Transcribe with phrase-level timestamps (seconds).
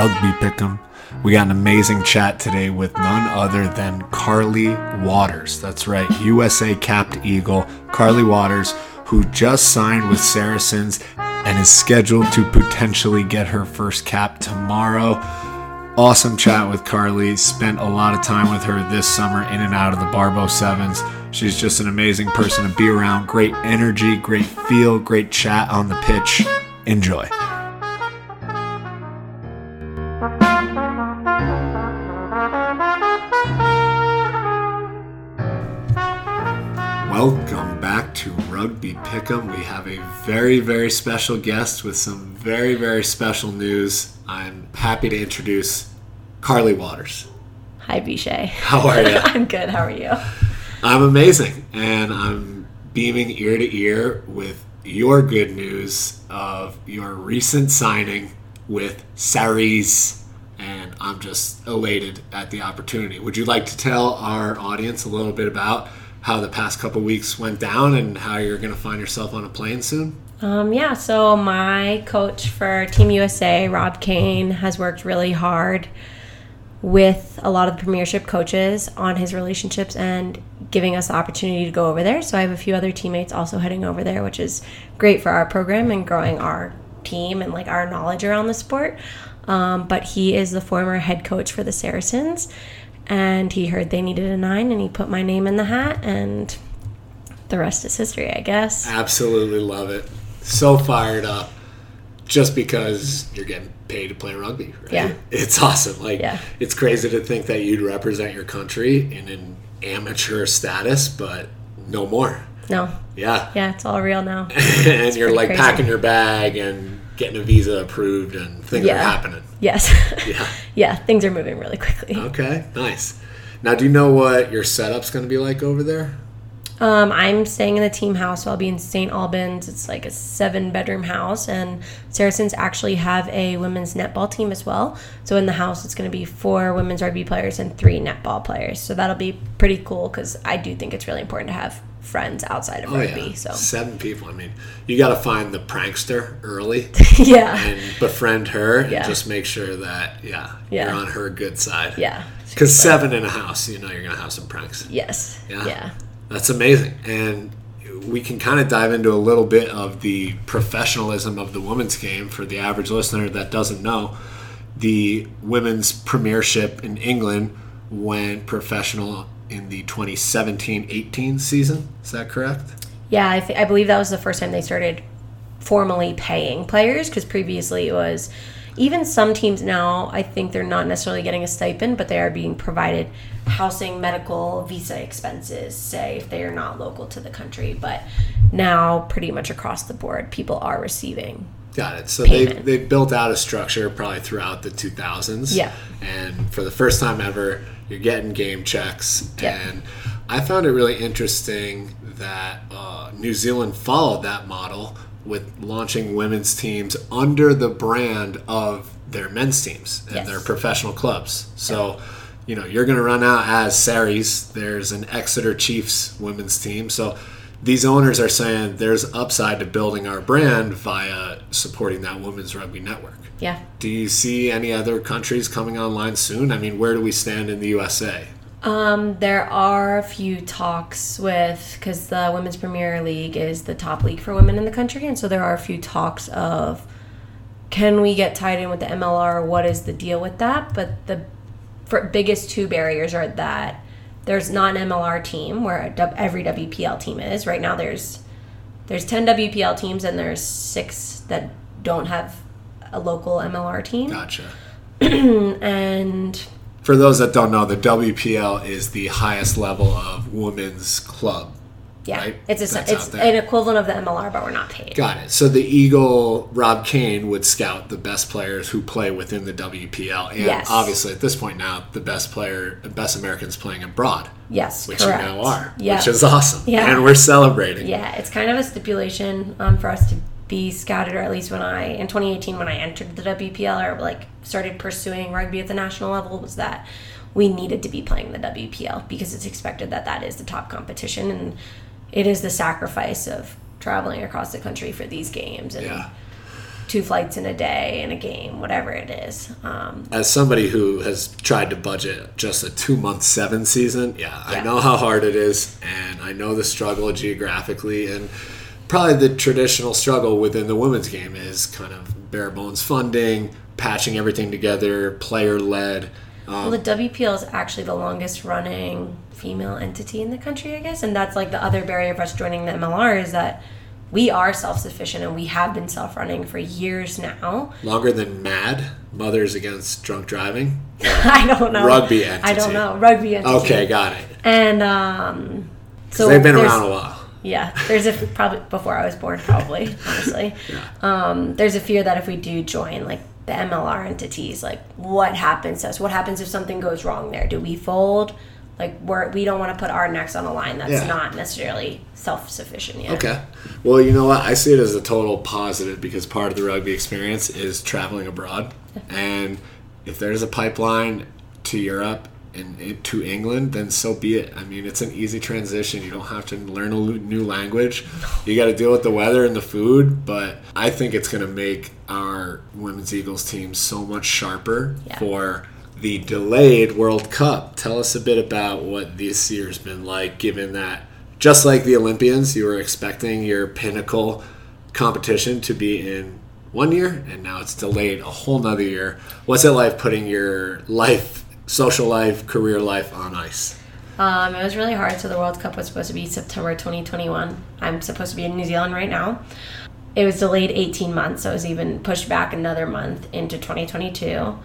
[0.00, 0.80] Rugby Pick'em.
[1.22, 4.68] We got an amazing chat today with none other than Carly
[5.04, 5.60] Waters.
[5.60, 8.72] That's right, USA capped Eagle, Carly Waters,
[9.04, 15.20] who just signed with Saracens and is scheduled to potentially get her first cap tomorrow.
[15.98, 17.36] Awesome chat with Carly.
[17.36, 20.46] Spent a lot of time with her this summer in and out of the Barbo
[20.46, 21.02] Sevens.
[21.30, 23.26] She's just an amazing person to be around.
[23.26, 26.46] Great energy, great feel, great chat on the pitch.
[26.86, 27.28] Enjoy.
[38.94, 39.56] Rugby Pick'em.
[39.56, 44.16] We have a very, very special guest with some very, very special news.
[44.26, 45.92] I'm happy to introduce
[46.40, 47.28] Carly Waters.
[47.80, 48.46] Hi, Bishay.
[48.46, 49.16] How are you?
[49.22, 49.68] I'm good.
[49.68, 50.10] How are you?
[50.82, 57.70] I'm amazing, and I'm beaming ear to ear with your good news of your recent
[57.70, 58.32] signing
[58.66, 60.24] with Sarries,
[60.58, 63.18] and I'm just elated at the opportunity.
[63.18, 65.88] Would you like to tell our audience a little bit about
[66.22, 69.44] how the past couple weeks went down and how you're going to find yourself on
[69.44, 70.16] a plane soon?
[70.42, 75.88] Um, yeah, so my coach for Team USA, Rob Cain, has worked really hard
[76.82, 81.66] with a lot of the premiership coaches on his relationships and giving us the opportunity
[81.66, 82.22] to go over there.
[82.22, 84.62] So I have a few other teammates also heading over there, which is
[84.96, 86.72] great for our program and growing our
[87.04, 88.98] team and like our knowledge around the sport.
[89.46, 92.48] Um, but he is the former head coach for the Saracens,
[93.10, 95.98] and he heard they needed a nine, and he put my name in the hat,
[96.02, 96.56] and
[97.50, 98.86] the rest is history, I guess.
[98.86, 100.08] Absolutely love it.
[100.42, 101.50] So fired up
[102.26, 104.92] just because you're getting paid to play rugby, right?
[104.92, 105.12] Yeah.
[105.32, 106.00] It's awesome.
[106.02, 106.38] Like Yeah.
[106.60, 111.48] it's crazy to think that you'd represent your country in an amateur status, but
[111.88, 112.44] no more.
[112.70, 113.50] No, Yeah.
[113.56, 114.46] yeah, it's all real now.
[114.86, 115.60] and you're like crazy.
[115.60, 119.42] packing your bag and getting a visa approved and things are happening.
[119.60, 119.92] Yes.
[120.26, 120.46] Yeah.
[120.74, 122.16] yeah, things are moving really quickly.
[122.16, 122.64] Okay.
[122.74, 123.20] Nice.
[123.62, 126.16] Now, do you know what your setup's going to be like over there?
[126.80, 129.12] Um, I'm staying in the team house, so I'll be in St.
[129.12, 129.68] Albans.
[129.68, 134.64] It's like a seven bedroom house, and Saracens actually have a women's netball team as
[134.64, 134.98] well.
[135.24, 138.42] So in the house, it's going to be four women's rugby players and three netball
[138.42, 138.80] players.
[138.80, 142.44] So that'll be pretty cool because I do think it's really important to have friends
[142.44, 143.20] outside of Oh, rugby.
[143.22, 143.34] yeah.
[143.34, 144.28] So Seven people.
[144.28, 144.52] I mean,
[144.86, 146.88] you got to find the prankster early.
[147.18, 149.06] yeah, and befriend her and Yeah.
[149.06, 150.86] just make sure that yeah, Yeah.
[150.86, 151.94] you're on her good side.
[151.98, 154.86] yeah, Because seven in a house, you know you're gonna have some pranks.
[154.90, 155.66] yes, Yeah.
[155.66, 155.90] yeah.
[156.28, 156.94] That's amazing.
[157.04, 157.50] And
[158.06, 161.96] we can kind of dive into a little bit of the professionalism of the women's
[161.96, 164.16] game for the average listener that doesn't know.
[164.76, 167.54] The women's premiership in England
[167.90, 171.88] went professional in the 2017-18 season.
[172.02, 172.86] Is that correct?
[173.10, 175.02] Yeah, I, th- I believe that was the first time they started
[175.58, 178.30] formally paying players because previously it was
[178.76, 182.30] even some teams now I think they're not necessarily getting a stipend but they are
[182.30, 183.08] being provided
[183.46, 188.02] housing medical visa expenses say if they are not local to the country but
[188.52, 191.46] now pretty much across the board people are receiving
[191.80, 192.08] Got it.
[192.10, 192.66] So they Payment.
[192.66, 195.56] they built out a structure probably throughout the 2000s.
[195.56, 195.72] Yeah.
[196.02, 199.32] And for the first time ever, you're getting game checks.
[199.42, 199.58] Yeah.
[199.68, 199.82] And
[200.28, 206.54] I found it really interesting that uh, New Zealand followed that model with launching women's
[206.54, 210.26] teams under the brand of their men's teams and Yes.
[210.28, 211.50] their professional clubs.
[211.56, 212.00] So.
[212.46, 214.52] You know, you're going to run out as Sarries.
[214.54, 216.90] There's an Exeter Chiefs women's team.
[216.90, 217.16] So
[217.62, 222.80] these owners are saying there's upside to building our brand via supporting that women's rugby
[222.80, 223.18] network.
[223.38, 226.50] yeah Do you see any other countries coming online soon?
[226.52, 228.28] I mean, where do we stand in the USA?
[228.62, 234.04] Um, there are a few talks with because the Women's Premier League is the top
[234.04, 236.86] league for women in the country, and so there are a few talks of
[237.70, 239.46] can we get tied in with the MLR?
[239.46, 240.74] What is the deal with that?
[240.74, 241.24] But the
[241.86, 243.82] for biggest two barriers are that
[244.24, 247.74] there's not an MLR team where every WPL team is right now.
[247.76, 248.20] There's
[248.86, 251.50] there's ten WPL teams and there's six that
[251.82, 252.36] don't have
[252.92, 254.50] a local MLR team, Gotcha.
[255.00, 256.46] and
[256.82, 261.54] For those that don't know, the WPL is the highest level of women's club.
[262.10, 262.36] Yeah, right?
[262.48, 264.94] it's a, it's an equivalent of the MLR, but we're not paid.
[264.94, 265.30] Got it.
[265.30, 270.30] So the Eagle, Rob Cain, would scout the best players who play within the WPL,
[270.30, 270.66] and Yes.
[270.70, 275.22] obviously at this point now, the best player, best Americans playing abroad, Yes, which correct.
[275.22, 276.62] you now are, Yeah, which is awesome.
[276.66, 276.90] Yeah.
[276.92, 277.86] and we're celebrating.
[277.86, 280.16] yeah, it's kind of a stipulation um, for us to
[280.48, 284.00] be scouted, or at least when I in 2018 when I entered the WPL or
[284.00, 286.86] like started pursuing rugby at the national level was that
[287.34, 290.68] we needed to be playing the WPL because it's expected that that is the top
[290.68, 291.56] competition and
[292.12, 296.10] it is the sacrifice of traveling across the country for these games and Yeah.
[296.88, 299.50] two flights in a day in a game, whatever it is.
[299.62, 304.42] Um, As somebody who has tried to budget just a two month seven season, yeah,
[304.44, 308.28] I know how hard it is, and I know the struggle geographically, and
[308.88, 314.18] probably the traditional struggle within the women's game is kind of bare bones funding, patching
[314.18, 316.10] everything together, player led.
[316.50, 321.02] Well, the WPL is actually the longest running female entity in the country, I guess,
[321.02, 323.62] and that's like the other barrier for us joining the MLR is that
[324.10, 327.72] we are self sufficient and we have been self running for years now.
[327.82, 330.82] Longer than MAD, Mothers Against Drunk Driving.
[331.02, 331.86] I don't know.
[331.86, 332.50] Rugby entity.
[332.50, 332.96] I don't know.
[332.96, 333.54] Rugby entity.
[333.54, 334.24] Okay, got it.
[334.44, 335.70] And um,
[336.10, 337.16] so They've been around a while.
[337.42, 340.54] Yeah, there's a probably before I was born, probably honestly.
[341.02, 343.20] Um, there's a fear that if we do join like
[343.50, 345.98] the MLR entities, like what happens to us?
[345.98, 347.48] What happens if something goes wrong there?
[347.48, 348.32] Do we fold?
[348.78, 351.06] Like we're we don't want to put our necks on a line that's Yeah.
[351.06, 353.12] not necessarily self sufficient yet.
[353.12, 353.42] Okay.
[353.82, 354.40] Well, you know what?
[354.42, 358.26] I see it as a total positive because part of the rugby experience is traveling
[358.28, 358.72] abroad.
[359.08, 359.58] And
[360.06, 361.26] if there's a pipeline
[361.64, 364.52] to Europe and to England, then so be it.
[364.56, 366.02] I mean, it's an easy transition.
[366.02, 368.04] You don't have to learn a new language.
[368.44, 371.42] You got to deal with the weather and the food, but I think it's going
[371.46, 375.18] to make our women's Eagles team so much sharper Yeah.
[375.18, 375.66] for
[376.00, 377.76] the delayed World Cup.
[377.76, 381.06] Tell us a bit about what this year's been like, given that
[381.38, 384.42] just like the Olympians, you were expecting your pinnacle
[384.92, 386.38] competition to be in
[386.72, 389.18] one year, and now it's delayed a whole nother year.
[389.46, 393.80] What's it like putting your life, social life, career life on ice?
[394.18, 395.20] Um, it was really hard.
[395.20, 397.56] So the World Cup was supposed to be September 2021.
[397.80, 399.42] I'm supposed to be in New Zealand right now.
[400.16, 404.58] It was delayed 18 months, so it was even pushed back another month into 2022.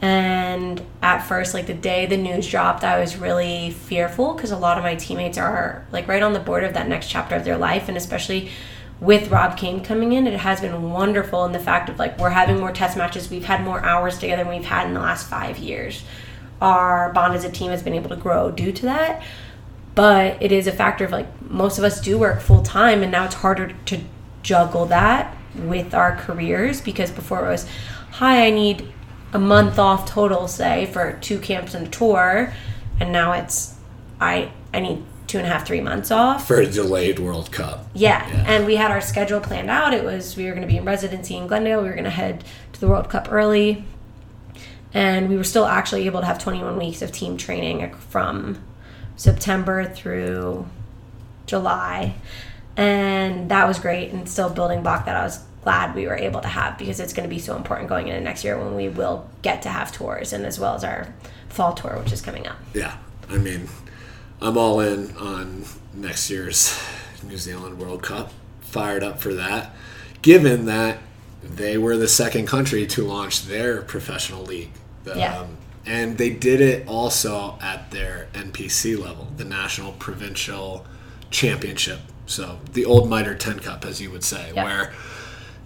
[0.00, 4.56] And at first, like the day the news dropped, I was really fearful because a
[4.56, 7.44] lot of my teammates are like right on the border of that next chapter of
[7.44, 8.50] their life, and especially
[9.00, 12.30] with Rob Cain coming in, it has been wonderful in the fact of like we're
[12.30, 15.28] having more test matches, we've had more hours together than we've had in the last
[15.28, 16.02] five years.
[16.60, 19.22] Our bond as a team has been able to grow due to that,
[19.94, 23.12] but it is a factor of like most of us do work full time, and
[23.12, 24.00] now it's harder to
[24.42, 27.66] juggle that with our careers because before it was,
[28.12, 28.92] hi, I need
[29.32, 32.52] a month off total, say, for two camps and a tour,
[32.98, 33.74] and now it's,
[34.20, 36.46] I I need two and a half, three months off.
[36.46, 37.86] For a delayed World Cup.
[37.94, 38.26] Yeah.
[38.28, 38.44] Yeah.
[38.46, 39.92] and we had our schedule planned out.
[39.92, 41.82] It was we were going to be in residency in Glendale.
[41.82, 43.84] We were going to head to the World Cup early,
[44.94, 48.62] and we were still actually able to have 21 weeks of team training from
[49.16, 50.66] September through
[51.46, 52.14] July,
[52.76, 54.12] and that was great.
[54.12, 57.12] And still building block that I was glad we were able to have because it's
[57.12, 59.92] going to be so important going into next year when we will get to have
[59.92, 61.12] tours and as well as our
[61.48, 62.56] fall tour, which is coming up.
[62.72, 62.96] Yeah,
[63.28, 63.68] I mean,
[64.40, 66.80] I'm all in on next year's
[67.22, 68.32] New Zealand World Cup.
[68.60, 69.74] Fired up for that,
[70.20, 70.98] given that
[71.42, 74.70] they were the second country to launch their professional league.
[75.04, 75.38] The, Yeah.
[75.40, 75.56] um,
[75.86, 80.84] and they did it also at their NPC level, the National Provincial
[81.30, 82.00] Championship.
[82.26, 84.64] So the old Mitre 10 Cup, as you would say, Yeah.
[84.64, 84.92] where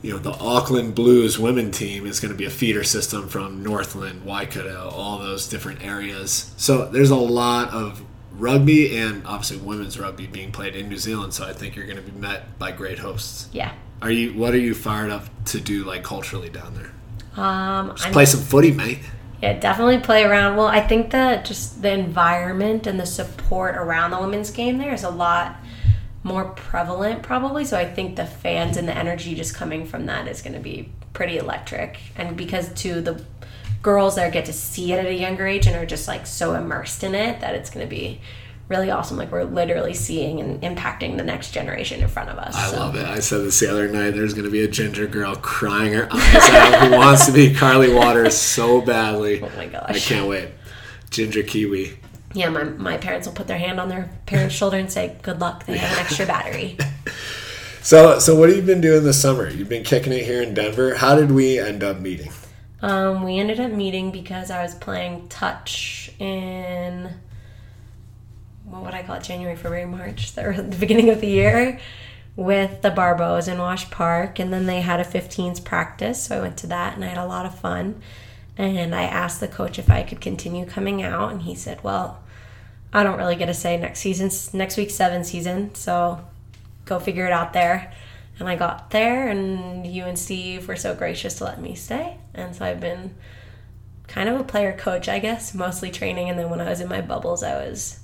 [0.00, 3.62] you know the Auckland Blues women team is going to be a feeder system from
[3.62, 6.50] Northland, Waikato, all those different areas.
[6.56, 8.02] So there's a lot of
[8.36, 11.34] rugby and obviously women's rugby being played in New Zealand.
[11.34, 13.46] So I think you're going to be met by great hosts.
[13.52, 13.72] Yeah.
[14.02, 14.32] Are you?
[14.34, 16.90] What are you fired up to do like culturally down there?
[17.42, 18.98] Um, I'm Play some footy, mate.
[19.40, 20.56] Yeah, definitely play around.
[20.56, 24.92] Well, I think that just the environment and the support around the women's game there
[24.92, 25.56] is a lot
[26.24, 27.64] more prevalent, probably.
[27.64, 30.60] So I think the fans and the energy just coming from that is going to
[30.60, 31.98] be pretty electric.
[32.16, 33.24] And because, too, the
[33.82, 36.54] girls there get to see it at a younger age and are just like so
[36.54, 38.20] immersed in it that it's going to be
[38.68, 39.16] really awesome.
[39.16, 42.54] Like we're literally seeing and impacting the next generation in front of us.
[42.54, 42.78] I so.
[42.78, 43.06] love it.
[43.06, 44.12] I said this the other night.
[44.12, 47.54] There's going to be a ginger girl crying her eyes out who wants to be
[47.54, 49.42] Carly Waters so badly.
[49.42, 49.90] Oh my gosh.
[49.90, 50.48] I can't wait.
[51.10, 51.98] Ginger Kiwi.
[52.34, 55.38] Yeah, my, my parents will put their hand on their parents' shoulder and say, Good
[55.38, 56.78] luck, they have an extra battery.
[57.82, 59.50] So, so what have you been doing this summer?
[59.50, 60.94] You've been kicking it here in Denver.
[60.94, 62.30] How did we end up meeting?
[62.80, 67.12] Um, we ended up meeting because I was playing touch in
[68.72, 69.22] what would I call it?
[69.22, 71.78] January, February, March, the, the beginning of the year
[72.34, 76.40] with the Barbos in Wash Park, and then they had a 15s practice, so I
[76.40, 78.00] went to that and I had a lot of fun.
[78.56, 82.22] And I asked the coach if I could continue coming out, and he said, "Well,
[82.92, 86.22] I don't really get a say next season, next week's seven season, so
[86.84, 87.90] go figure it out there."
[88.38, 92.18] And I got there, and you and Steve were so gracious to let me stay.
[92.34, 93.14] And so I've been
[94.06, 96.28] kind of a player coach, I guess, mostly training.
[96.28, 98.00] And then when I was in my bubbles, I was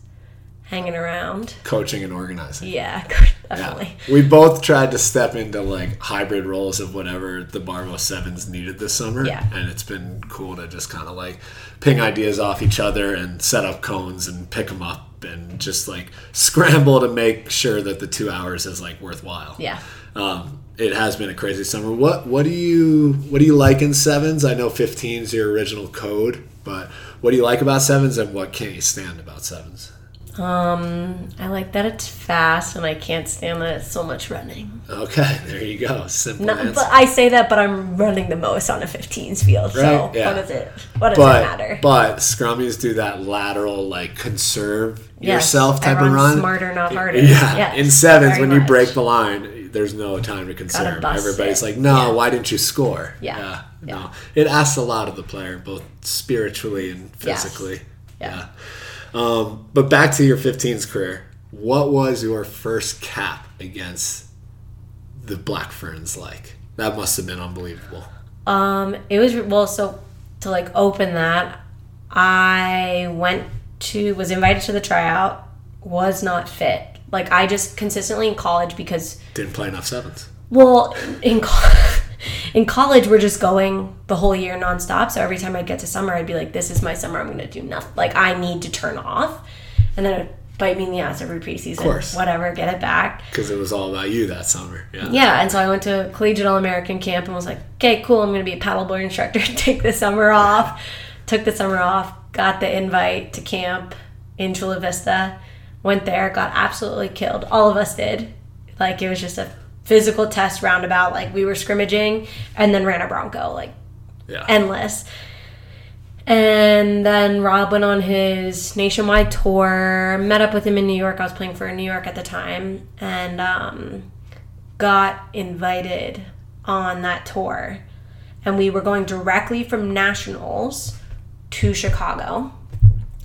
[0.68, 1.54] hanging around.
[1.64, 2.68] Coaching and organizing.
[2.68, 3.06] Yeah,
[3.48, 3.96] definitely.
[4.06, 4.14] Yeah.
[4.14, 8.78] We both tried to step into like hybrid roles of whatever the Barbo Sevens needed
[8.78, 9.26] this summer.
[9.26, 9.44] Yeah.
[9.52, 11.38] And it's been cool to just kind of like
[11.80, 15.88] ping ideas off each other and set up cones and pick them up and just
[15.88, 19.56] like scramble to make sure that the two hours is like worthwhile.
[19.58, 19.80] Yeah.
[20.14, 21.90] Um, it has been a crazy summer.
[21.90, 24.44] What what do you what do you like in sevens?
[24.44, 26.88] I know 15 is your original code, but
[27.20, 29.92] what do you like about sevens and what can't you stand about sevens?
[30.38, 34.80] Um, I like that it's fast, and I can't stand that it's so much running.
[34.88, 36.06] Okay, there you go.
[36.06, 36.72] Simple No, answer.
[36.74, 39.72] but I say that, but I'm running the most on a 15s field.
[39.72, 40.26] So Right, yeah.
[40.28, 40.68] what does it?
[40.98, 41.78] What does but it matter?
[41.82, 46.38] but scrummies do that lateral like conserve Yes, yourself type of run.
[46.38, 47.18] Smarter, not harder.
[47.18, 47.56] Yeah.
[47.56, 48.68] Yes, in sevens, when you much.
[48.68, 51.04] break the line, there's no time to conserve.
[51.04, 51.64] Everybody's it.
[51.66, 52.10] like, "No, Yeah.
[52.12, 53.38] why didn't you score?" Yeah.
[53.38, 53.62] Yeah.
[53.94, 57.42] No, it asks a lot of the player, both spiritually and Yes.
[57.42, 57.80] physically.
[58.20, 58.46] Yeah.
[59.14, 61.26] Um, but back to your 15s career.
[61.50, 64.26] What was your first cap against
[65.24, 66.56] the Black Ferns like?
[66.76, 68.04] That must have been unbelievable.
[68.46, 69.66] Um, it was well.
[69.66, 69.98] So
[70.40, 71.60] to like open that,
[72.10, 73.46] I went
[73.80, 75.48] to was invited to the tryout.
[75.82, 76.84] Was not fit.
[77.10, 80.28] Like I just consistently in college because Didn't play enough sevens.
[80.50, 81.97] well in co-
[82.54, 85.10] in college we're just going the whole year nonstop.
[85.10, 87.20] So every time I'd get to summer, I'd be like, "This is my summer.
[87.20, 87.92] I'm going to do nothing.
[87.96, 89.46] Like I need to turn off."
[89.96, 91.78] And then it'd bite me in the ass every preseason.
[91.78, 92.14] Of course.
[92.14, 93.22] Whatever, get it back.
[93.30, 94.86] Because it was all about you that summer.
[94.92, 95.08] Yeah.
[95.10, 98.22] Yeah, and so I went to collegiate all American camp and was like, okay, cool,
[98.22, 99.40] I'm gonna be a paddleboard instructor.
[99.40, 100.82] Take the summer off.
[101.26, 102.12] Took the summer off.
[102.32, 103.94] Got the invite to camp
[104.36, 105.38] in Chula Vista.
[105.82, 106.28] Went there.
[106.30, 107.44] Got absolutely killed.
[107.50, 108.34] All of us did.
[108.80, 109.50] Like it was just a
[109.88, 111.12] physical test roundabout.
[111.12, 113.52] Like we were scrimmaging and then ran a bronco.
[113.54, 113.72] Like
[114.28, 114.44] Yeah.
[114.48, 115.04] endless.
[116.26, 121.20] And then Rob went on his nationwide tour, met up with him in New York.
[121.20, 124.02] I was playing for New York at the time, and um,
[124.76, 126.22] got invited
[126.66, 127.78] on that tour.
[128.44, 130.98] And we were going directly from Nationals
[131.52, 132.52] to Chicago.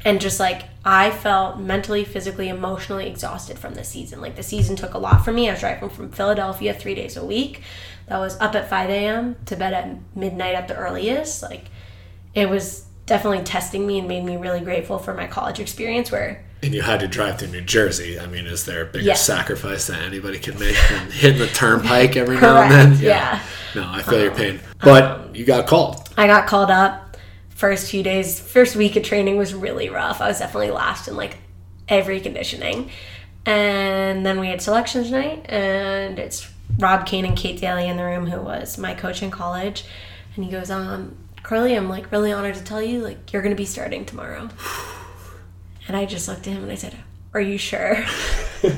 [0.05, 4.19] And just like, I felt mentally, physically, emotionally exhausted from the season.
[4.21, 5.47] Like, the season took a lot from me.
[5.47, 7.61] I was driving from Philadelphia three days a week.
[8.07, 9.37] That was up at 5 a.m.
[9.45, 11.41] to bed at midnight at the earliest.
[11.41, 11.65] Like,
[12.33, 16.43] it was definitely testing me and made me really grateful for my college experience where
[16.61, 18.17] and you had to drive through New Jersey.
[18.17, 19.15] I mean, is there a bigger Yeah.
[19.15, 22.87] sacrifice that anybody can make than hitting the turnpike every now and then?
[22.91, 23.39] Correct, yeah.
[23.75, 24.61] Um, No, I feel your pain.
[24.81, 26.07] But you got called.
[26.17, 27.02] I got called up.
[27.55, 30.21] First few days, first week of training was really rough.
[30.21, 31.37] I was definitely last in like
[31.87, 32.89] every conditioning.
[33.45, 38.03] And then we had selections night, and it's Rob Cain and Kate Daly in the
[38.05, 39.83] room, who was my coach in college.
[40.35, 43.53] And he goes, um, Carly, I'm like really honored to tell you, like, you're going
[43.55, 44.49] to be starting tomorrow.
[45.87, 46.95] And I just looked at him and I said,
[47.33, 48.03] Are you sure?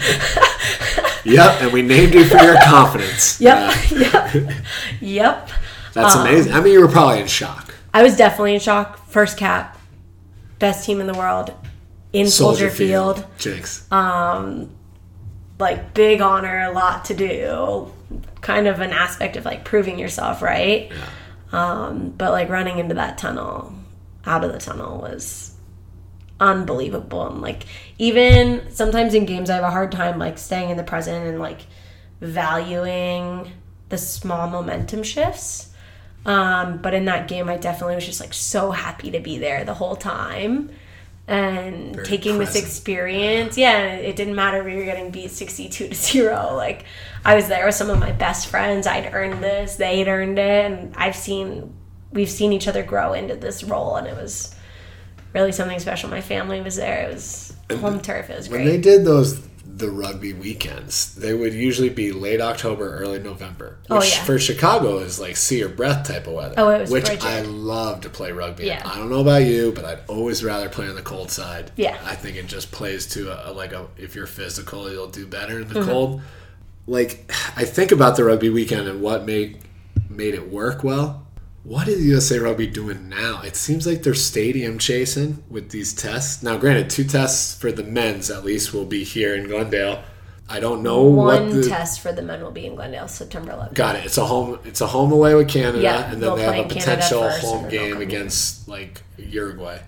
[1.26, 3.42] Yep, and we named you for your confidence.
[3.46, 3.74] Yep.
[3.90, 4.52] Yep.
[5.02, 5.50] Yep.
[5.94, 6.54] that's Um, amazing.
[6.54, 7.74] I mean, you were probably in shock.
[7.96, 8.98] I was definitely in shock.
[9.08, 9.78] First cap,
[10.60, 11.54] best team in the world
[12.12, 13.26] in Soldier, Field.
[13.38, 13.90] Jinx.
[15.58, 17.90] Like big honor, a lot to do.
[18.42, 20.92] Kind of an aspect of like proving yourself, right?
[21.54, 23.74] Um, but like running into that tunnel,
[24.26, 25.56] out of the tunnel was
[26.38, 27.28] unbelievable.
[27.28, 27.64] And like
[27.98, 31.40] even sometimes in games, I have a hard time like staying in the present and
[31.40, 31.62] like
[32.20, 33.54] valuing
[33.88, 35.72] the small momentum shifts.
[36.26, 39.64] Um, but in that game, I definitely was just like so happy to be there
[39.64, 40.72] the whole time
[41.28, 43.58] and Very taking this experience.
[43.58, 46.56] Yeah, it didn't matter if we were getting beat 62 to 0.
[46.56, 46.86] Like,
[47.24, 48.88] I was there with some of my best friends.
[48.88, 51.74] I'd earned this, they'd earned it, and I've seen,
[52.12, 54.56] we've seen each other grow into this role, and it was
[55.34, 56.10] really something special.
[56.10, 57.10] My family was there.
[57.10, 58.30] It was home turf.
[58.30, 58.60] It was great.
[58.60, 63.78] When they did those the rugby weekends, they would usually be late October, early November.
[63.88, 64.24] Which Oh, yeah.
[64.24, 66.54] for Chicago is like see your breath type of weather.
[66.58, 67.26] Oh, it was which frigid.
[67.26, 68.66] I love to play rugby.
[68.68, 68.82] Yeah.
[68.86, 71.72] I don't know about you, but I'd always rather play on the cold side.
[71.76, 71.98] Yeah.
[72.06, 75.26] I think it just plays to a, a- like a if you're physical, you'll do
[75.28, 75.90] better in the Mm-hmm.
[75.90, 76.22] cold.
[76.88, 79.60] Like I think about the rugby weekend and what made
[80.10, 81.25] made it work well.
[81.66, 83.42] What is USA Rugby doing now?
[83.42, 86.44] It seems like they're stadium chasing with these tests.
[86.44, 90.04] Now, granted, two tests for the men's at least will be here in Glendale.
[90.48, 93.54] I don't know what One the test for the men will be in Glendale, September
[93.54, 93.74] 11th.
[93.74, 94.06] got it.
[94.06, 94.60] It's a home.
[94.64, 97.98] It's a home away with Canada, Yeah, and then they'll have a potential home game
[97.98, 99.80] against like Uruguay.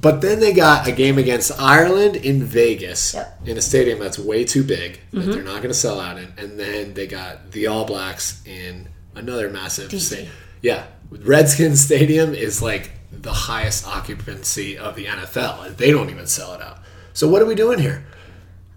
[0.00, 3.26] But then they got a game against Ireland in Vegas Yep.
[3.40, 3.48] Mm-hmm.
[3.50, 6.32] in a stadium that's way too big that they're not going to sell out in,
[6.38, 10.32] and then they got the All Blacks in another massive stadium.
[10.62, 16.26] Yeah, Redskins Stadium is like the highest occupancy of the NFL, and they don't even
[16.26, 16.78] sell it out.
[17.12, 18.04] So what are we doing here?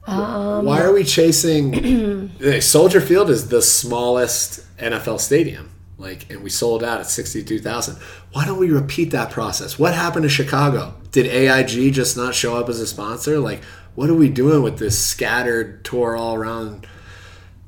[0.07, 2.31] Um, Why are we chasing?
[2.61, 7.97] Soldier Field is the smallest NFL stadium, like, and we sold out at sixty-two thousand.
[8.31, 9.77] Why don't we repeat that process?
[9.77, 10.95] What happened to Chicago?
[11.11, 13.39] Did AIG just not show up as a sponsor?
[13.39, 13.63] Like,
[13.95, 16.87] what are we doing with this scattered tour all around?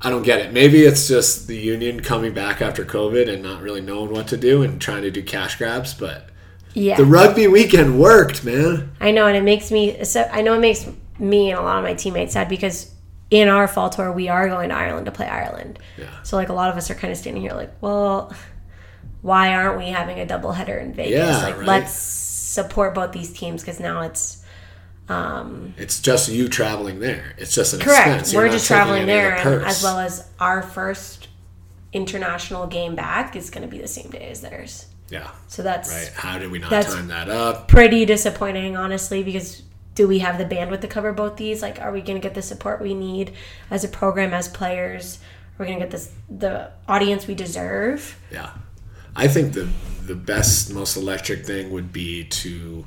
[0.04, 0.52] I don't get it.
[0.52, 4.36] Maybe it's just the union coming back after COVID and not really knowing what to
[4.36, 6.28] do and trying to do cash grabs, but
[6.74, 6.96] Yeah.
[6.96, 8.90] the rugby weekend worked, man.
[9.00, 10.02] I know, and it makes me.
[10.04, 10.86] So I know it makes
[11.18, 12.90] me and a lot of my teammates sad because
[13.30, 15.78] in our fall tour we are going to Ireland to play Ireland.
[15.96, 16.06] Yeah.
[16.22, 18.34] So like a lot of us are kind of standing here like, well,
[19.22, 21.12] why aren't we having a double header in Vegas?
[21.12, 21.66] Yeah, like right.
[21.66, 24.41] let's support both these teams because now it's
[25.12, 27.34] Um, it's just you traveling there.
[27.38, 28.06] It's just an correct.
[28.06, 28.32] expense.
[28.32, 31.28] You're We're just traveling there, and as well as our first
[31.92, 34.86] international game back is going to be the same day as theirs.
[35.10, 35.30] Yeah.
[35.48, 36.10] So that's Right.
[36.14, 37.68] How did we not time that up?
[37.68, 39.62] pretty disappointing, honestly, because
[39.94, 41.60] do we have the bandwidth to cover both these?
[41.60, 43.32] Like, are we going to get the support we need
[43.70, 45.18] as a program, as players?
[45.58, 48.18] Are we going to get this the audience we deserve?
[48.30, 48.50] Yeah.
[49.14, 49.68] I think the
[50.06, 52.86] the best, most electric thing would be to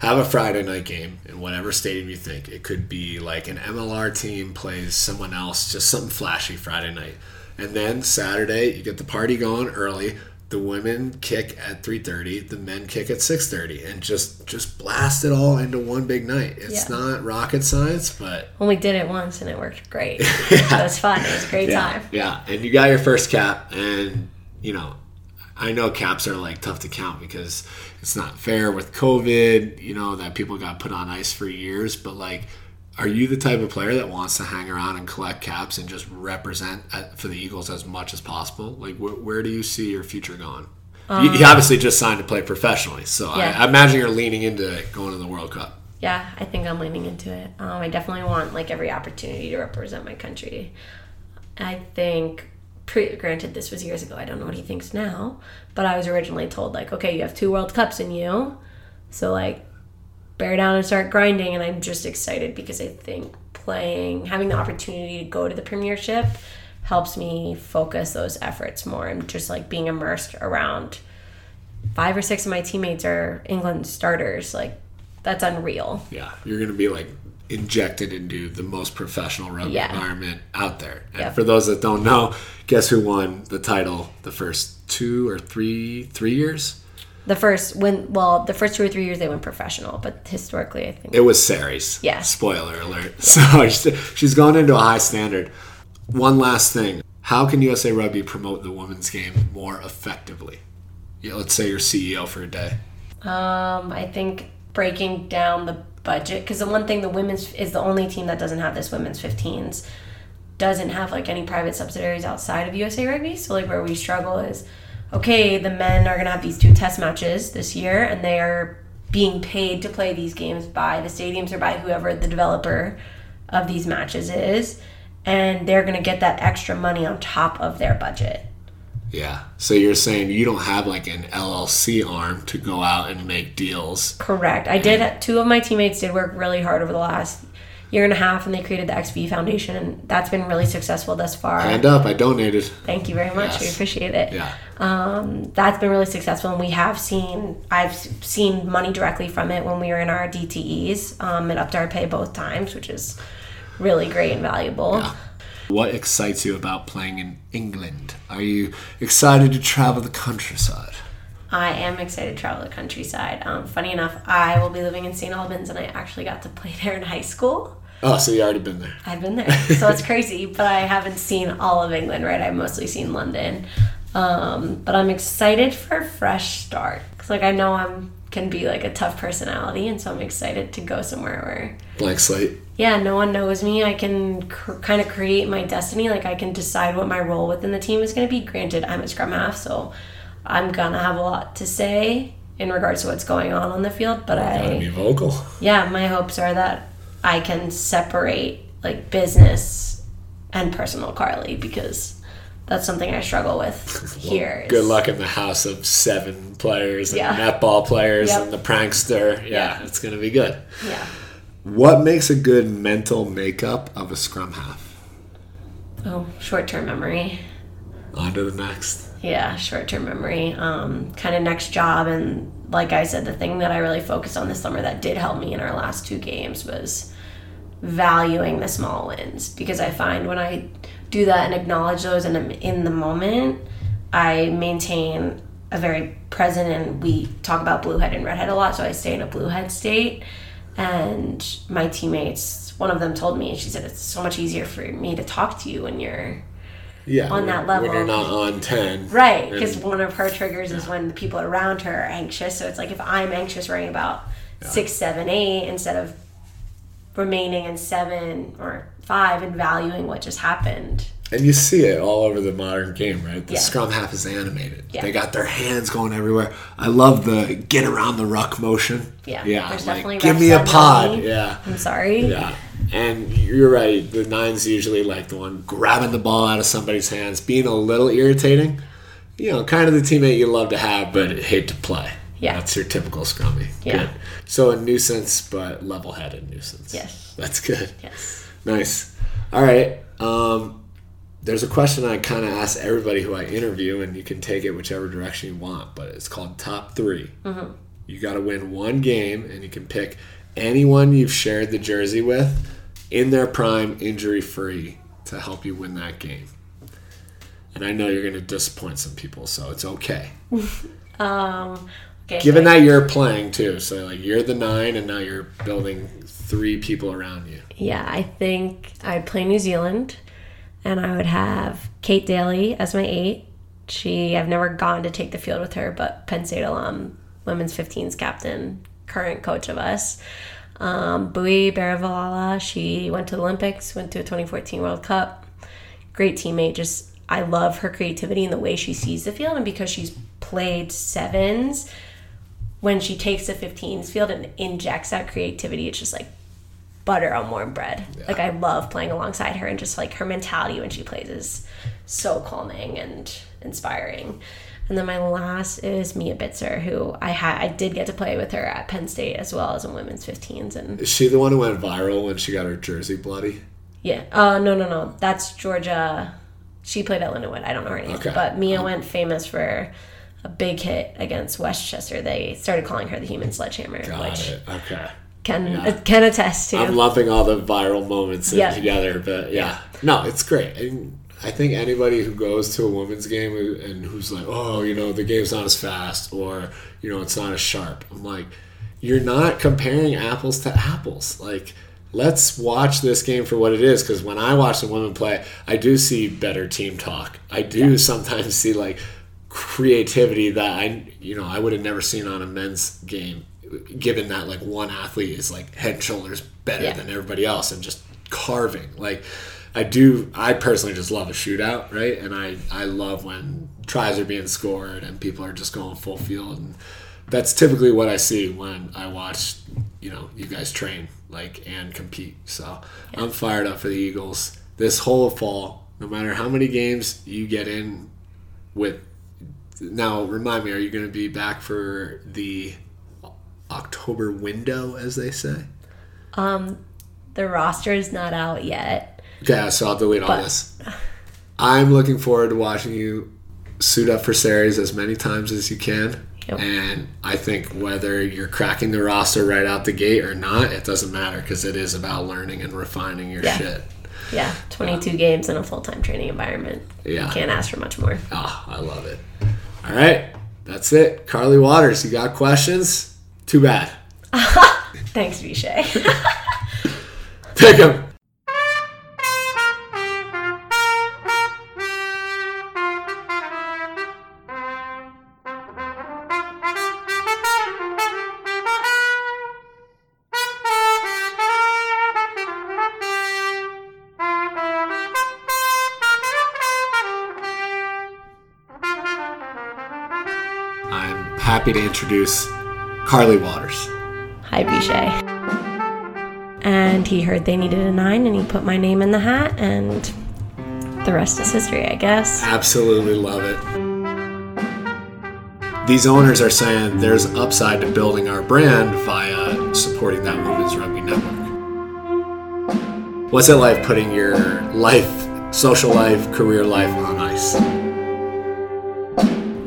[0.00, 2.48] have a Friday night game in whatever stadium you think.
[2.48, 7.14] It could be like an MLR team plays someone else, just something flashy Friday night.
[7.56, 10.16] And then Saturday, you get the party going early.
[10.50, 15.32] The women kick at 3:30, the men kick at 6:30 and just just blast it
[15.32, 16.56] all into one big night.
[16.58, 16.96] It's Yeah.
[16.96, 20.20] not rocket science, but Well, we did it once and it worked great.
[20.50, 21.18] It was fun.
[21.20, 22.02] It was a great yeah, time.
[22.12, 24.28] Yeah, and you got your first cap, and
[24.62, 24.94] you know,
[25.56, 27.66] I know caps are like tough to count because
[28.02, 29.80] it's not fair with COVID.
[29.80, 32.48] You know that people got put on ice for years, but like,
[32.98, 35.88] are you the type of player that wants to hang around and collect caps and
[35.88, 38.72] just represent at, for the Eagles as much as possible?
[38.72, 40.66] Like, wh- where do you see your future going?
[41.10, 43.54] you, you obviously just signed to play professionally, so Um, Yeah.
[43.58, 45.78] I, I imagine you're leaning into going to the World Cup.
[46.00, 47.50] Yeah, I think I'm leaning into it.
[47.58, 50.72] Um, I definitely want like every opportunity to represent my country.
[51.58, 52.48] I think,
[52.86, 54.16] pre- granted, this was years ago.
[54.16, 55.40] I don't know what he thinks now,
[55.74, 58.58] but I was originally told like, okay, you have two World Cups in you,
[59.10, 59.64] so like,
[60.38, 61.54] bear down and start grinding.
[61.54, 65.62] And I'm just excited because I think playing, having the opportunity to go to the
[65.62, 66.26] Premiership,
[66.82, 70.98] helps me focus those efforts more and just like being immersed around.
[71.94, 74.52] Five or six of my teammates are England starters.
[74.52, 74.78] Like,
[75.22, 76.06] that's unreal.
[76.10, 77.08] Yeah, you're to be like
[77.48, 79.92] injected into the most professional rugby Yeah.
[79.92, 81.02] environment out there.
[81.12, 81.34] And Yep.
[81.34, 82.32] for those that don't know,
[82.66, 86.76] guess who won the title the first two or three three years?
[87.26, 90.86] The first when well, the first two or three years they went professional, but historically
[90.88, 91.98] I think It was Sarries.
[92.02, 92.22] Yeah.
[92.22, 93.14] Spoiler alert.
[93.22, 95.50] So she's- going into a high standard.
[96.06, 100.58] One last thing: How can USA Rugby promote the women's game more effectively?
[101.22, 102.78] Yeah, let's say you're CEO for a day.
[103.22, 107.80] um I think breaking down the budget because the one thing the women's is the
[107.80, 109.86] only team that doesn't have this women's 15s
[110.58, 113.36] doesn't have like any private subsidiaries outside of USA Rugby.
[113.36, 114.66] So like where we struggle is
[115.12, 118.78] okay, the men are gonna have these two test matches this year and they are
[119.10, 122.98] being paid to play these games by the stadiums or by whoever the developer
[123.48, 124.80] of these matches is.
[125.24, 128.46] And they're gonna get that extra money on top of their budget.
[129.14, 129.44] Yeah.
[129.58, 133.56] So you're saying you don't have like an LLC arm to go out and make
[133.56, 134.16] deals.
[134.18, 134.68] Correct.
[134.68, 135.20] I did.
[135.22, 137.44] Two of my teammates did work really hard over the last
[137.90, 141.14] year and a half, and they created the XB Foundation, and that's been really successful
[141.14, 141.60] thus far.
[141.60, 142.64] Hand up, I donated.
[142.64, 143.60] Thank you very much.
[143.60, 144.32] We appreciate it.
[144.32, 144.52] Yeah.
[144.78, 147.64] Um, that's been really successful, and we have seen.
[147.70, 151.22] I've seen money directly from it when we were in our DTEs.
[151.22, 153.16] Um, it upped our pay both times, which is
[153.78, 154.98] really great and valuable.
[154.98, 155.14] Yeah.
[155.68, 158.14] What excites you about playing in England?
[158.28, 160.94] Are you excited to travel the countryside?
[161.50, 163.46] I am excited to travel the countryside.
[163.46, 165.32] Um, funny enough, I will be living in St.
[165.32, 167.80] Albans, and I actually got to play there in high school.
[168.02, 168.94] Oh, so you already been there.
[169.06, 170.44] I've been there, so it's crazy.
[170.56, 172.40] But I haven't seen all of England, right?
[172.40, 173.66] I've mostly seen London.
[174.14, 177.02] Um, but I'm excited for a fresh start.
[177.16, 180.72] Cause like I know I'm can be like a tough personality, and so I'm excited
[180.74, 182.58] to go somewhere where Blank slate.
[182.76, 183.84] Yeah, no one knows me.
[183.84, 186.08] I can cr- kind of create my destiny.
[186.10, 188.40] Like I can decide what my role within the team is going to be.
[188.44, 189.92] Granted, I'm a scrum half, so
[190.44, 193.90] I'm gonna have a lot to say in regards to what's going on on the
[193.90, 194.24] field.
[194.26, 195.34] But I Gotta be vocal.
[195.60, 196.88] yeah, my hopes are that
[197.22, 200.02] I can separate like business
[200.52, 202.20] and personal Carly because
[202.66, 204.66] that's something I struggle with here.
[204.68, 207.36] Good luck in the house of seven players and Yeah.
[207.36, 208.42] netball players Yep.
[208.42, 209.42] and the prankster.
[209.42, 209.82] Yeah, Yeah.
[209.84, 210.56] it's gonna be good.
[210.86, 211.04] Yeah.
[211.64, 215.02] What makes a good mental makeup of a scrum half?
[216.04, 217.38] Oh, short term memory.
[218.12, 219.08] On to the next.
[219.22, 220.52] Yeah, short term memory.
[220.52, 222.06] Um, kind of next job.
[222.06, 225.16] And like I said, the thing that I really focused on this summer that did
[225.16, 227.14] help me in our last two games was
[227.80, 230.68] valuing the small wins because I find when I
[231.08, 233.66] do that and acknowledge those and I'm in the moment,
[234.12, 235.40] I maintain
[235.72, 238.84] a very present and we talk about blue head and red head a lot, so
[238.84, 240.24] I stay in a blue head state.
[240.76, 244.82] And my teammates, one of them told me, she said, it's so much easier for
[244.82, 246.42] me to talk to you when you're
[247.06, 247.88] yeah, on that level.
[247.88, 249.10] When you're not on 10.
[249.10, 252.58] Right, because one of her triggers is when the people around her are anxious.
[252.58, 254.24] So it's like if I'm anxious worrying about
[254.62, 256.16] six, seven, eight instead of
[257.16, 261.06] remaining in seven or five and valuing what just happened.
[261.34, 263.44] And you see it all over the modern game, right?
[263.44, 264.84] The scrum half is animated.
[264.90, 265.02] Yeah.
[265.02, 266.52] They got their hands going everywhere.
[266.78, 269.12] I love the get around the ruck motion.
[269.26, 269.68] Yeah, Yeah.
[269.68, 271.18] there's like, definitely give me a pod.
[271.18, 271.26] me.
[271.26, 271.58] Yeah.
[271.66, 272.20] I'm sorry.
[272.26, 272.54] Yeah.
[272.92, 274.08] And you're right.
[274.08, 277.74] The nine's usually like the one grabbing the ball out of somebody's hands, being a
[277.74, 278.80] little irritating.
[279.36, 282.12] You know, kind of the teammate you love to have, but hate to play.
[282.38, 282.54] Yeah.
[282.54, 283.66] That's your typical scrummy.
[283.82, 283.98] Yeah.
[283.98, 284.10] Good.
[284.44, 286.94] So a nuisance, but level headed nuisance.
[286.94, 287.34] Yes.
[287.36, 287.90] That's good.
[288.02, 288.46] Yes.
[288.64, 289.16] Nice.
[289.52, 289.98] All right.
[290.20, 290.83] Um,
[291.44, 294.64] there's a question I kind of ask everybody who I interview, and you can take
[294.64, 297.30] it whichever direction you want, but it's called top 3
[298.06, 300.16] You got to win one game, and you can pick
[300.56, 302.70] anyone you've shared the jersey with
[303.10, 306.46] in their prime, injury free, to help you win that game.
[307.74, 310.30] And I know you're going to disappoint some people, so it's okay.
[311.20, 311.88] Um,
[312.26, 312.40] okay.
[312.40, 316.78] Given that you're playing too, so like you're the nine, and now you're building three
[316.78, 317.62] people around you.
[317.76, 320.16] Yeah, I think I'd play New Zealand,
[320.84, 323.46] and I would have Kate Daly as my eight.
[323.88, 327.76] She, I've never gone to take the field with her, but Penn State alum, women's
[327.76, 330.22] 15s captain, current coach of us.
[330.80, 335.46] Um, Bui Baravilala, she went to the Olympics, went to a 2014 World Cup.
[336.12, 336.74] Great teammate.
[336.74, 340.16] Just, I love her creativity and the way she sees the field, and because she's
[340.40, 341.90] played sevens,
[342.80, 346.26] when she takes the 15s field and injects that creativity, it's just like
[347.04, 348.06] butter on warm bread.
[348.26, 351.66] Like I love playing alongside her and just like her mentality when she plays is
[352.06, 354.40] so calming and inspiring.
[354.88, 358.36] And then my last is Mia Bitzer, who I had I did get to play
[358.36, 361.38] with her at Penn State as well as in women's 15s and Is she the
[361.38, 363.62] one who went viral when she got her jersey bloody?
[364.02, 364.24] yeah.
[364.32, 365.14] Uh no no no.
[365.20, 366.34] That's Georgia.
[366.82, 367.64] She played at Lindenwood.
[367.64, 368.16] I don't know her name.
[368.16, 368.30] Okay.
[368.34, 369.90] But Mia went famous for
[370.42, 372.20] a big hit against West Chester.
[372.20, 374.62] They started calling her the human sledgehammer, Got which it.
[374.68, 375.10] Okay.
[375.44, 375.82] Can Yeah.
[375.88, 376.78] Uh, can attest to.
[376.78, 378.70] I'm lumping all the viral moments Yeah.
[378.74, 379.78] together, but yeah.
[380.02, 380.76] No, it's great.
[380.76, 384.94] And I think anybody who goes to a women's game and who's like, oh, you
[384.94, 386.70] know, the game's not as fast or,
[387.02, 388.04] you know, it's not as sharp.
[388.10, 388.46] I'm like,
[389.00, 391.38] you're not comparing apples to apples.
[391.40, 391.74] Like,
[392.12, 394.02] let's watch this game for what it is.
[394.02, 397.38] Because when I watch the women play, I do see better team talk.
[397.50, 398.98] I do sometimes see like
[399.50, 403.44] creativity that I, you know, I would have never seen on a men's game.
[403.78, 406.92] Given that like one athlete is like head and shoulders better Yeah.
[406.94, 408.88] than everybody else and just carving.
[408.96, 409.22] Like
[409.74, 412.18] I do I personally just love a shootout, right?
[412.18, 416.16] And I I love when tries are being scored and people are just going full
[416.16, 416.74] field and
[417.28, 419.56] that's typically what I see when I watch,
[420.00, 422.36] you know, you guys train like and compete.
[422.44, 422.80] So
[423.14, 425.84] I'm fired up for the Eagles this whole fall.
[426.00, 428.10] No matter how many games you get in
[428.74, 429.00] with
[429.80, 432.74] now remind me, are you going to be back for the
[433.70, 435.64] October window, as they say?
[436.34, 436.78] Um,
[437.34, 439.22] the roster is not out yet.
[439.42, 440.72] Okay, so I'll delete all But- this.
[441.58, 443.32] I'm looking forward to watching you
[443.78, 446.26] suit up for Sarries as many times as you can.
[446.48, 446.60] Yep.
[446.60, 450.84] And I think whether you're cracking the roster right out the gate or not, it
[450.84, 453.56] doesn't matter because it is about learning and refining your Yeah.
[453.56, 453.82] shit.
[454.32, 456.82] Yeah, 22 games in a full time training environment.
[457.04, 457.26] Yeah.
[457.26, 458.18] You can't ask for much more.
[458.32, 459.18] Ah, I love it.
[459.88, 460.26] All right,
[460.64, 461.26] that's it.
[461.26, 463.13] Carly Waters, you got questions?
[463.46, 463.90] Too bad.
[465.12, 465.84] Thanks, Vishay.
[467.56, 468.04] Pick 'em.
[490.86, 492.46] I'm happy to introduce
[493.06, 493.86] Carly Waters.
[494.44, 495.10] Hi, Vishay.
[496.62, 499.54] And he heard they needed a nine, and he put my name in the hat,
[499.58, 500.10] and
[501.04, 502.42] the rest is history, I guess.
[502.42, 503.58] Absolutely love it.
[505.86, 511.02] These owners are saying there's upside to building our brand via supporting that women's rugby
[511.02, 511.42] network.
[513.30, 514.38] What's it like putting your
[514.72, 517.54] life, social life, career life on ice?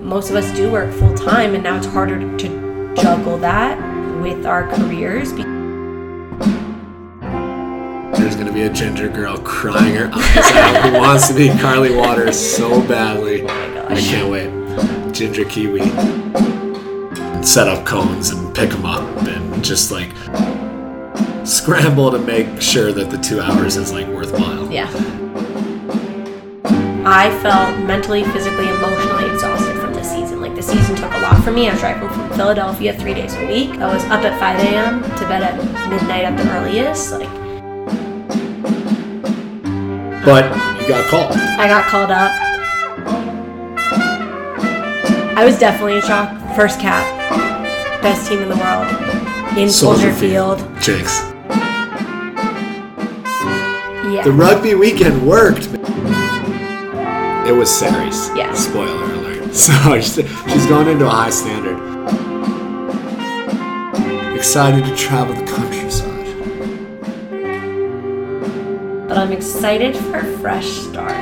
[0.01, 2.66] Most of us do work full time, and now it's harder to
[3.01, 3.77] juggle that
[4.21, 5.31] with our careers.
[8.17, 11.95] there's gonna be a ginger girl crying her eyes out who wants to be Carly
[11.95, 13.43] Waters so badly.
[13.43, 15.13] Oh I can't wait.
[15.13, 15.81] Ginger kiwi.
[17.43, 20.09] Set up cones and pick them up and just like
[21.45, 24.69] scramble to make sure that the two hours is like worthwhile.
[24.71, 24.89] Yeah.
[27.05, 28.96] I felt mentally, physically, emotionally
[30.57, 31.69] the season took a lot from me.
[31.69, 33.69] I was driving from Philadelphia three days a week.
[33.79, 35.03] I was up at 5 a.m.
[35.03, 35.55] to bed at
[35.87, 37.11] midnight at the earliest.
[37.11, 37.29] Like
[40.25, 40.45] But
[40.81, 41.33] you got called.
[41.33, 42.31] I got called up.
[45.37, 46.33] I was definitely in shock.
[46.55, 47.05] First cap,
[48.01, 48.87] best team in the world
[49.59, 50.57] in Soldier Field.
[50.81, 51.21] Jinx.
[54.09, 54.23] Yeah.
[54.23, 55.67] The rugby weekend worked.
[57.47, 58.35] It was Sarries.
[58.35, 58.51] Yeah.
[58.55, 59.16] Spoiler alert.
[59.67, 61.77] So she's going into a high standard.
[64.35, 66.07] Excited to travel the countryside.
[69.17, 71.17] but I'm excited for a fresh start.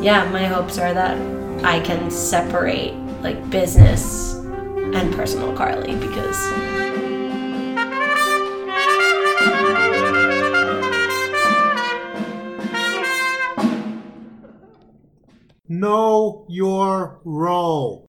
[0.00, 1.18] Yeah, my hopes are that
[1.64, 6.38] I can separate like business and personal Carly because
[15.84, 18.00] Know your role.